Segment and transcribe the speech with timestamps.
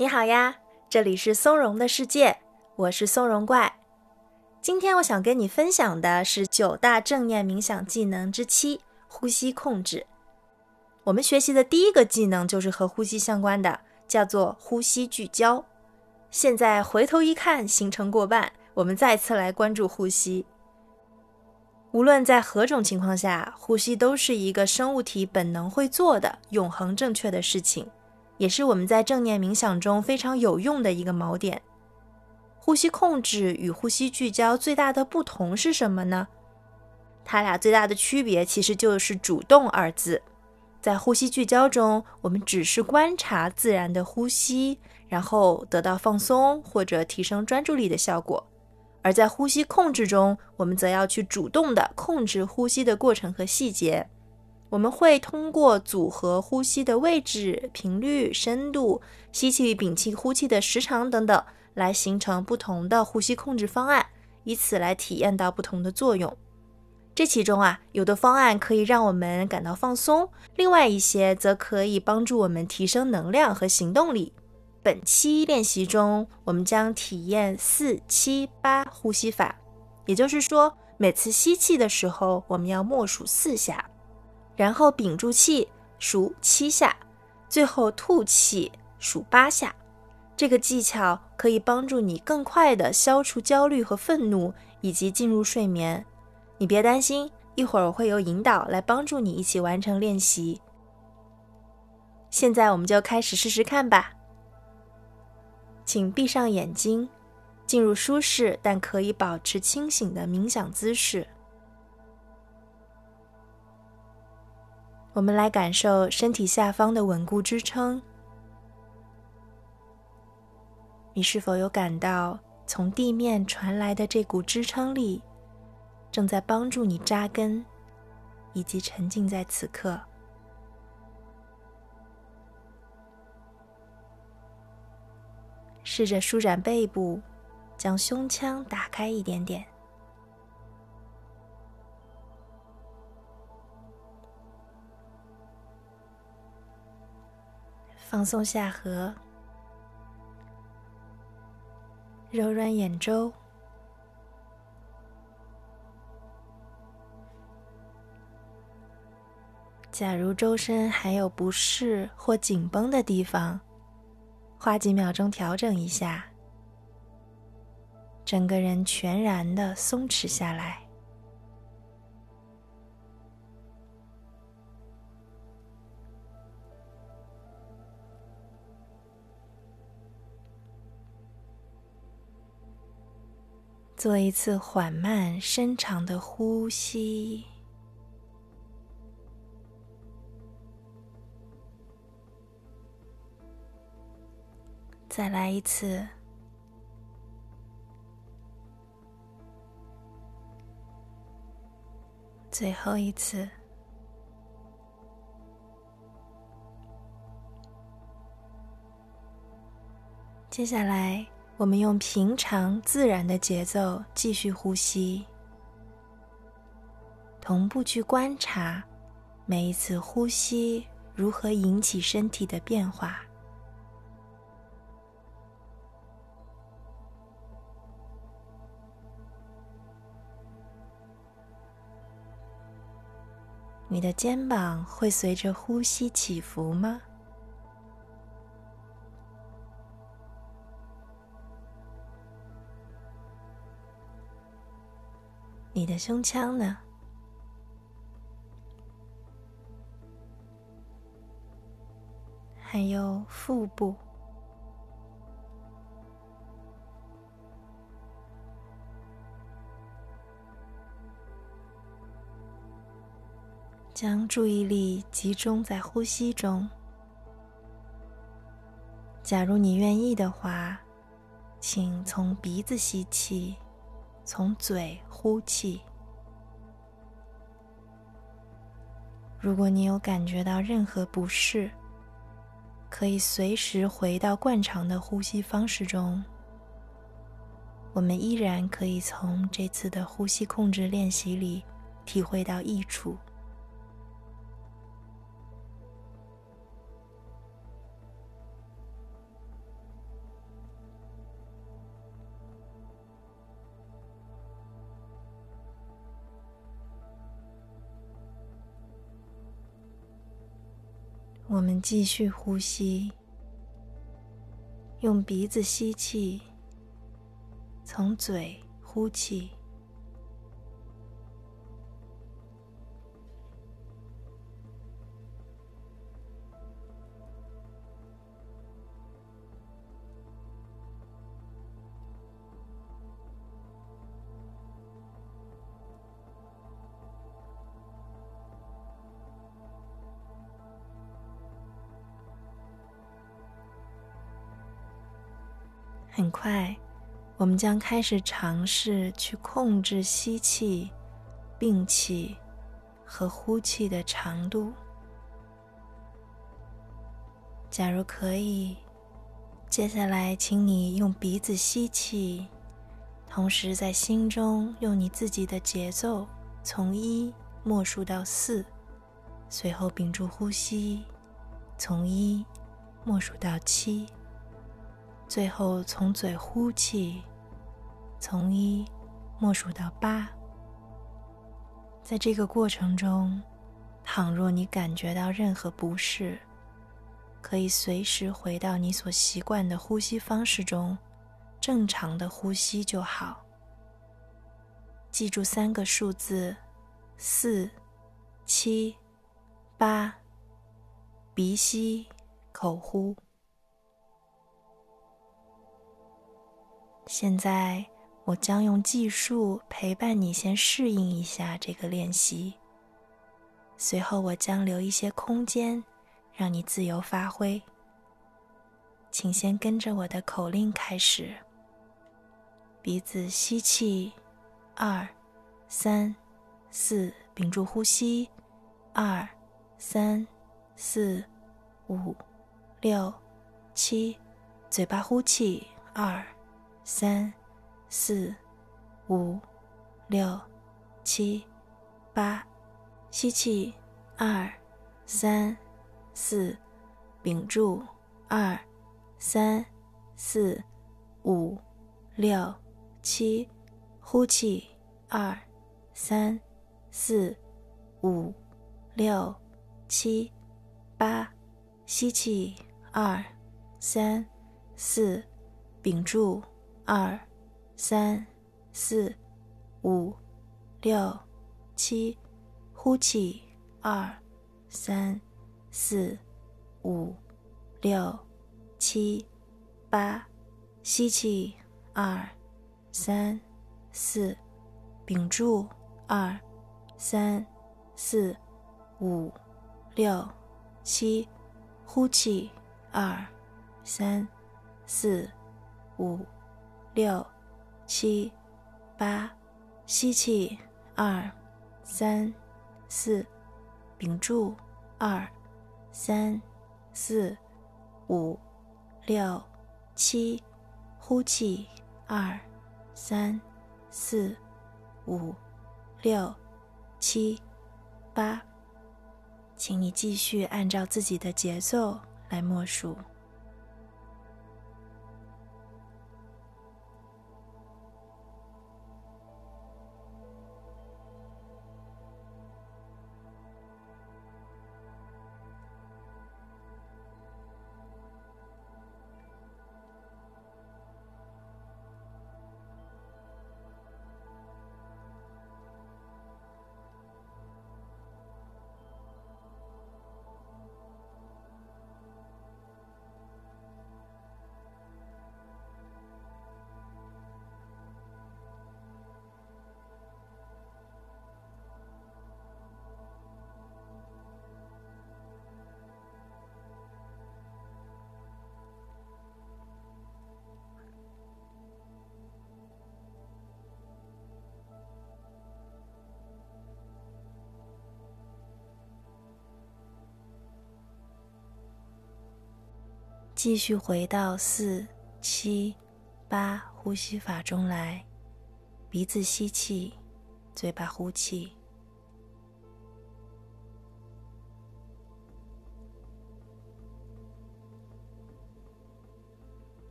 [0.00, 0.54] 你好呀，
[0.88, 2.38] 这里是松茸的世界，
[2.76, 3.80] 我是松茸怪。
[4.62, 10.06] 今天我想跟你分享的是九大正念冥想技能之七——呼吸控制。
[11.02, 15.64] 我们学习的第一个技能就是和呼吸相关的，叫做呼吸聚焦。
[16.30, 20.46] 现在回头一看，行程过半，我们再次来关注呼吸。
[21.90, 27.90] 无论在何种情况下，呼吸都是一个生物体本能会做的、永恒正确的事情。
[28.38, 31.60] 也是我们在正念冥想中非常有用的一个锚点。
[32.58, 36.28] 呼吸控制与呼吸聚焦最大的不同是什么呢？
[37.24, 40.22] 它俩最大的区别其实就是“主动”二字。
[40.80, 48.42] 在呼吸聚焦中，我们只是观察自然的呼吸，然后得到放松或者提升专注力的效果；
[49.02, 54.08] 而在呼吸控制中，我们则要去主动的控制呼吸的过程和细节。
[54.70, 59.00] 我们会通过组合呼吸的位置、频率、深度、
[59.32, 61.42] 吸气与、屏气、呼气的时长等等，
[61.74, 64.06] 来形成不同的呼吸控制方案，
[64.44, 66.36] 以此来体验到不同的作用。
[67.14, 74.32] 这其中啊，有的方案可以让我们感到放松，另外一些则可以帮助我们提升能量和行动力。
[74.82, 79.56] 本期练习中，我们将体验四七八呼吸法，
[80.06, 83.90] 也就是说，每次吸气的时候，我们要默数四下。
[84.58, 85.68] 然后屏住气
[86.00, 86.96] 数七下，
[87.48, 89.72] 最后吐气数八下。
[90.36, 96.04] 这个技巧可以帮助你更快地消除焦虑和愤怒，以及进入睡眠。
[96.58, 100.60] 你别担心，一会儿我会有引导来帮助你一起完成练习。
[102.28, 104.10] 现在我们就开始试试看吧。
[105.84, 107.08] 请闭上眼睛，
[107.64, 111.28] 进入舒适但可以保持清醒的冥想姿势。
[115.18, 118.00] 我们来感受身体下方的稳固支撑。
[121.12, 122.38] 你是否有感到
[122.68, 125.20] 从地面传来的这股支撑力，
[126.12, 127.66] 正在帮助你扎根，
[128.52, 130.00] 以及沉浸在此刻？
[135.82, 137.20] 试着舒展背部，
[137.76, 139.66] 将胸腔打开一点点。
[148.10, 149.12] 放松下颌，
[152.30, 153.30] 柔软眼周。
[159.92, 163.60] 假如周身还有不适或紧绷的地方，
[164.58, 166.24] 花几秒钟调整一下，
[168.24, 170.87] 整个人全然的松弛下来。
[183.98, 187.44] 做一次缓慢、深长的呼吸，
[195.08, 196.06] 再来一次，
[202.52, 203.48] 最后一次。
[210.48, 211.37] 接下来。
[211.58, 215.26] 我们用平常自然的节奏继续呼吸，
[217.40, 218.80] 同步去观察
[219.44, 220.86] 每一次呼吸
[221.16, 223.20] 如何引起身体的变化。
[233.88, 237.00] 你的肩膀会随着呼吸起伏吗？
[245.88, 246.76] 的胸腔呢？
[252.60, 253.96] 还有腹部，
[263.94, 266.68] 将注意力集中在呼吸中。
[269.22, 270.78] 假如你愿意的话，
[271.58, 273.56] 请从鼻子吸气。
[274.28, 275.80] 从嘴呼气。
[279.40, 281.70] 如果你有感觉到任何不适，
[282.90, 286.22] 可以随时回到惯常的呼吸方式中。
[287.94, 291.64] 我们依然可以从这次的呼吸控制练习里
[292.04, 293.16] 体会到益处。
[311.58, 313.10] 我们继续呼吸，
[315.00, 316.40] 用鼻子吸气，
[317.82, 319.50] 从嘴呼气。
[346.48, 346.74] 快，
[347.36, 350.90] 我们将开始尝试去控制吸气、
[351.58, 352.34] 并气
[353.04, 354.72] 和呼气的长度。
[357.68, 358.78] 假如可以，
[359.68, 362.48] 接下来请你用鼻子吸气，
[363.28, 366.26] 同时在心中用你自己的节奏
[366.62, 367.30] 从一
[367.62, 368.64] 默数到四，
[369.50, 371.04] 随后屏住呼吸，
[371.76, 372.42] 从一
[373.04, 374.06] 默数到七。
[375.28, 377.22] 最后，从嘴呼气，
[378.18, 378.84] 从一
[379.38, 380.26] 默数到八。
[382.02, 383.40] 在这个过程中，
[384.02, 386.38] 倘若你感觉到任何不适，
[387.42, 390.96] 可以随时回到你所习惯的呼吸方式中，
[391.60, 393.44] 正常的呼吸就好。
[395.10, 396.56] 记住三个数字：
[397.18, 397.68] 四、
[398.46, 398.96] 七、
[399.76, 400.14] 八。
[401.34, 402.08] 鼻吸，
[402.50, 403.14] 口呼。
[407.08, 407.82] 现在，
[408.26, 412.52] 我将用计数陪伴你，先适应一下这个练习。
[413.78, 415.82] 随后，我将留一些空间，
[416.34, 417.60] 让你自由发挥。
[419.10, 421.34] 请先跟着我的口令开始：
[422.82, 424.12] 鼻子吸气，
[424.74, 425.08] 二、
[425.66, 426.14] 三、
[426.70, 428.28] 四，屏住呼吸，
[428.92, 429.26] 二、
[429.78, 430.24] 三、
[430.76, 431.24] 四、
[431.88, 432.14] 五、
[432.82, 433.10] 六、
[433.72, 434.14] 七，
[434.68, 436.22] 嘴巴呼气，二。
[436.90, 437.30] 三、
[437.90, 438.34] 四、
[439.10, 439.38] 五、
[440.06, 440.40] 六、
[441.04, 441.44] 七、
[442.14, 442.42] 八，
[443.10, 443.74] 吸气，
[444.16, 444.50] 二、
[445.04, 445.54] 三、
[446.14, 446.56] 四，
[447.22, 447.82] 屏住，
[448.26, 448.58] 二、
[449.18, 449.62] 三、
[450.16, 450.58] 四、
[451.24, 451.58] 五、
[452.16, 452.54] 六、
[453.02, 453.46] 七，
[454.00, 454.66] 呼气，
[455.10, 455.38] 二、
[455.92, 456.40] 三、
[456.90, 457.36] 四、
[458.00, 458.32] 五、
[458.94, 459.34] 六、
[459.88, 460.32] 七、
[460.96, 461.30] 八，
[461.84, 462.56] 吸气，
[462.92, 463.22] 二、
[463.78, 464.26] 三、
[464.74, 465.22] 四，
[465.82, 466.42] 屏住。
[466.90, 467.20] 二、
[467.76, 468.26] 三、
[468.72, 469.14] 四、
[469.82, 470.10] 五、
[470.80, 471.14] 六、
[471.76, 472.16] 七，
[472.72, 473.42] 呼气。
[473.82, 474.10] 二、
[474.70, 475.20] 三、
[475.70, 476.18] 四、
[476.84, 477.14] 五、
[477.82, 478.18] 六、
[478.78, 479.26] 七、
[479.90, 480.26] 八，
[480.82, 481.54] 吸气。
[481.92, 482.26] 二、
[482.90, 483.38] 三、
[483.92, 484.34] 四，
[485.04, 485.68] 屏住。
[486.06, 486.40] 二、
[486.96, 487.44] 三、
[487.96, 488.34] 四、
[488.98, 489.30] 五、
[489.94, 490.26] 六、
[490.82, 491.28] 七，
[491.84, 492.50] 呼气。
[492.90, 493.22] 二、
[493.84, 494.26] 三、
[494.86, 495.30] 四、
[495.98, 496.18] 五。
[496.98, 497.24] 六、
[497.86, 498.32] 七、
[498.96, 499.30] 八，
[499.86, 500.58] 吸气，
[500.96, 501.30] 二、
[501.84, 502.34] 三、
[502.88, 503.24] 四，
[503.98, 504.52] 屏住，
[504.98, 505.24] 二、
[505.92, 506.42] 三、
[506.92, 507.38] 四、
[508.08, 508.36] 五、
[509.06, 509.40] 六、
[509.94, 510.42] 七，
[510.98, 511.68] 呼气，
[512.08, 512.36] 二、
[512.94, 513.40] 三、
[513.90, 514.36] 四、
[515.06, 515.32] 五、
[516.02, 516.34] 六、
[516.98, 517.40] 七、
[518.12, 518.42] 八，
[519.54, 521.96] 请你继续按照自己的节奏
[522.28, 522.96] 来默数。
[583.38, 584.84] 继续回到四、
[585.20, 585.72] 七、
[586.28, 588.04] 八呼吸法中来，
[588.90, 589.94] 鼻子吸气，
[590.56, 591.52] 嘴巴呼气。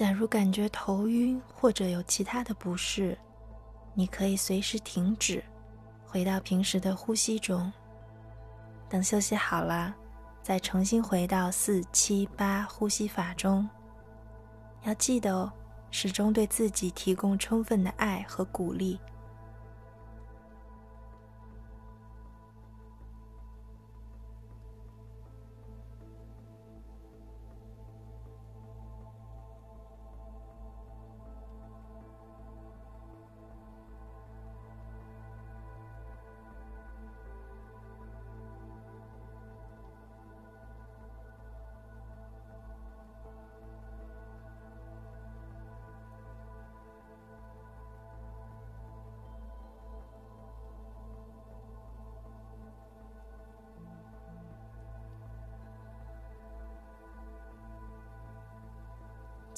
[0.00, 3.18] 假如感觉头晕或者有其他的不适，
[3.92, 5.44] 你可以随时停止，
[6.06, 7.70] 回到平时的呼吸中。
[8.88, 9.94] 等休息好了，
[10.42, 13.68] 再重新回到四七八呼吸法中。
[14.84, 15.52] 要记得哦，
[15.90, 18.98] 始终对自己提供充分的爱和鼓励。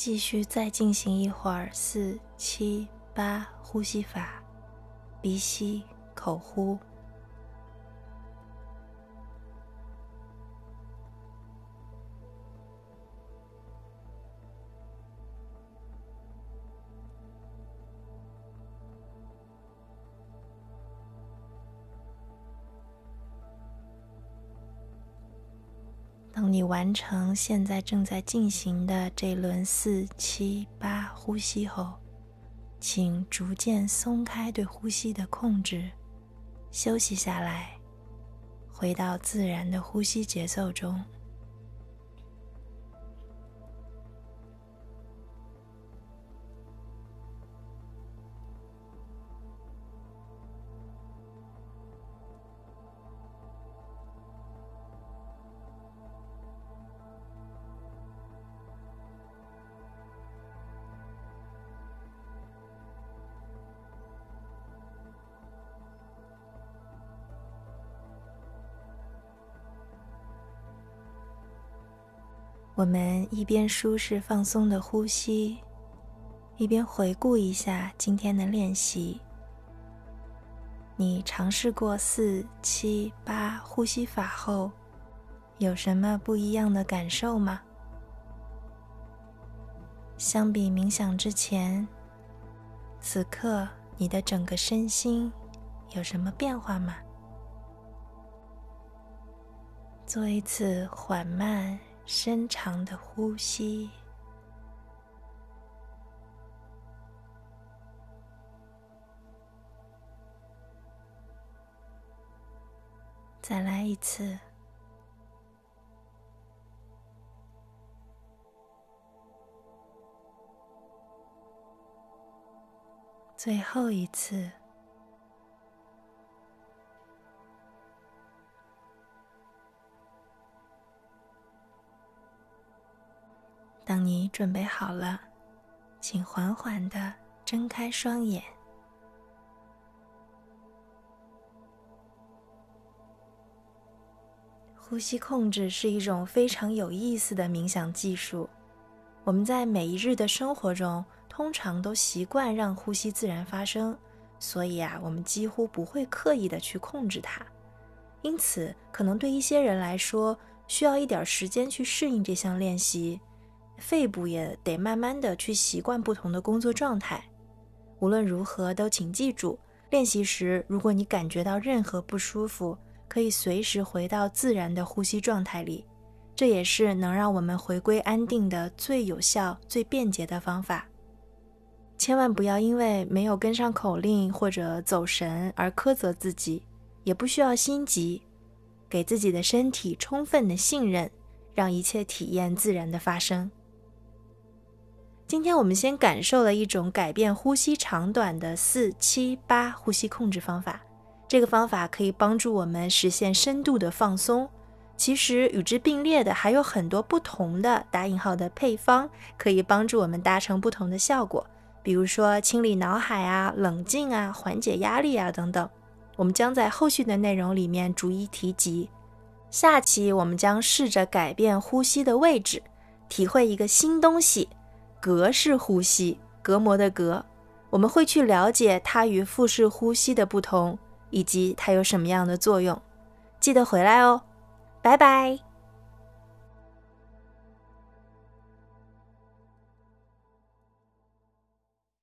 [0.04, 4.42] 继续再进行一会儿四七八呼吸法，
[5.20, 5.80] 鼻吸
[6.12, 6.76] 口呼。
[26.42, 31.92] 当你完成现在正在进行的这轮四七八呼吸后，
[32.80, 35.88] 请逐渐松开对呼吸的控制，
[36.72, 37.78] 休息下来，
[38.72, 41.00] 回到自然的呼吸节奏中。
[72.74, 75.58] 我们一边舒适放松的呼吸，
[76.56, 79.20] 一边回顾一下今天的练习。
[80.96, 84.70] 你尝试过四七八呼吸法后，
[85.58, 87.60] 有什么不一样的感受吗？
[90.16, 91.86] 相比冥想之前，
[93.00, 95.30] 此刻你的整个身心
[95.90, 96.96] 有什么变化吗？
[100.06, 101.78] 做一次缓慢。
[102.04, 103.90] 深长的呼吸，
[113.40, 114.38] 再来一次，
[123.36, 124.50] 最后一次。
[133.92, 135.20] 当你准备好了，
[136.00, 137.12] 请缓缓的
[137.44, 138.42] 睁开双眼。
[144.74, 148.48] 呼吸控制是一种非常有意思的冥想技术。
[149.24, 153.94] 我们在每一日的生活中，通常都习惯让呼吸自然发生，
[154.38, 157.44] 所以啊，我们几乎不会刻意的去控制它。
[158.22, 160.34] 因此，可能对一些人来说，
[160.66, 163.20] 需要一点时间去适应这项练习。
[163.82, 167.22] 肺部也得慢慢的去习惯不同的工作状态。
[167.98, 169.58] 无论如何，都请记住，
[169.90, 175.84] 练习时如果你感觉到任何不舒服，可以随时回到自然的呼吸状态里。
[176.34, 180.88] 这也是能让我们回归安定的最有效、最便捷的方法。
[181.98, 186.62] 千万不要因为没有跟上口令或者走神而苛责自己，
[187.04, 188.22] 也不需要心急，
[188.88, 191.08] 给自己的身体充分的信任，
[191.54, 193.50] 让一切体验自然的发生。
[195.32, 200.78] 今天我们先感受了一种改变呼吸长短的四七八呼吸控制方法。
[201.26, 204.46] 这个方法可以帮助我们实现深度的放松。
[204.94, 209.08] 其实与之并列的还有很多不同的打引号的配方，
[209.38, 211.46] 可以帮助我们达成不同的效果。
[211.82, 215.66] 比如说清理脑海啊、冷静啊、缓解压力啊等等。
[216.16, 218.86] 我们将在后续的内容里面逐一提及。
[219.50, 222.62] 下期我们将试着改变呼吸的位置，
[223.08, 224.46] 体会一个新东西。
[225.02, 227.24] 隔式呼吸，隔膜的隔，
[227.70, 230.78] 我们会去了解它与腹式呼吸的不同，
[231.10, 232.80] 以及它有什么样的作用。
[233.40, 234.22] 记得回来哦，
[234.80, 235.51] 拜拜。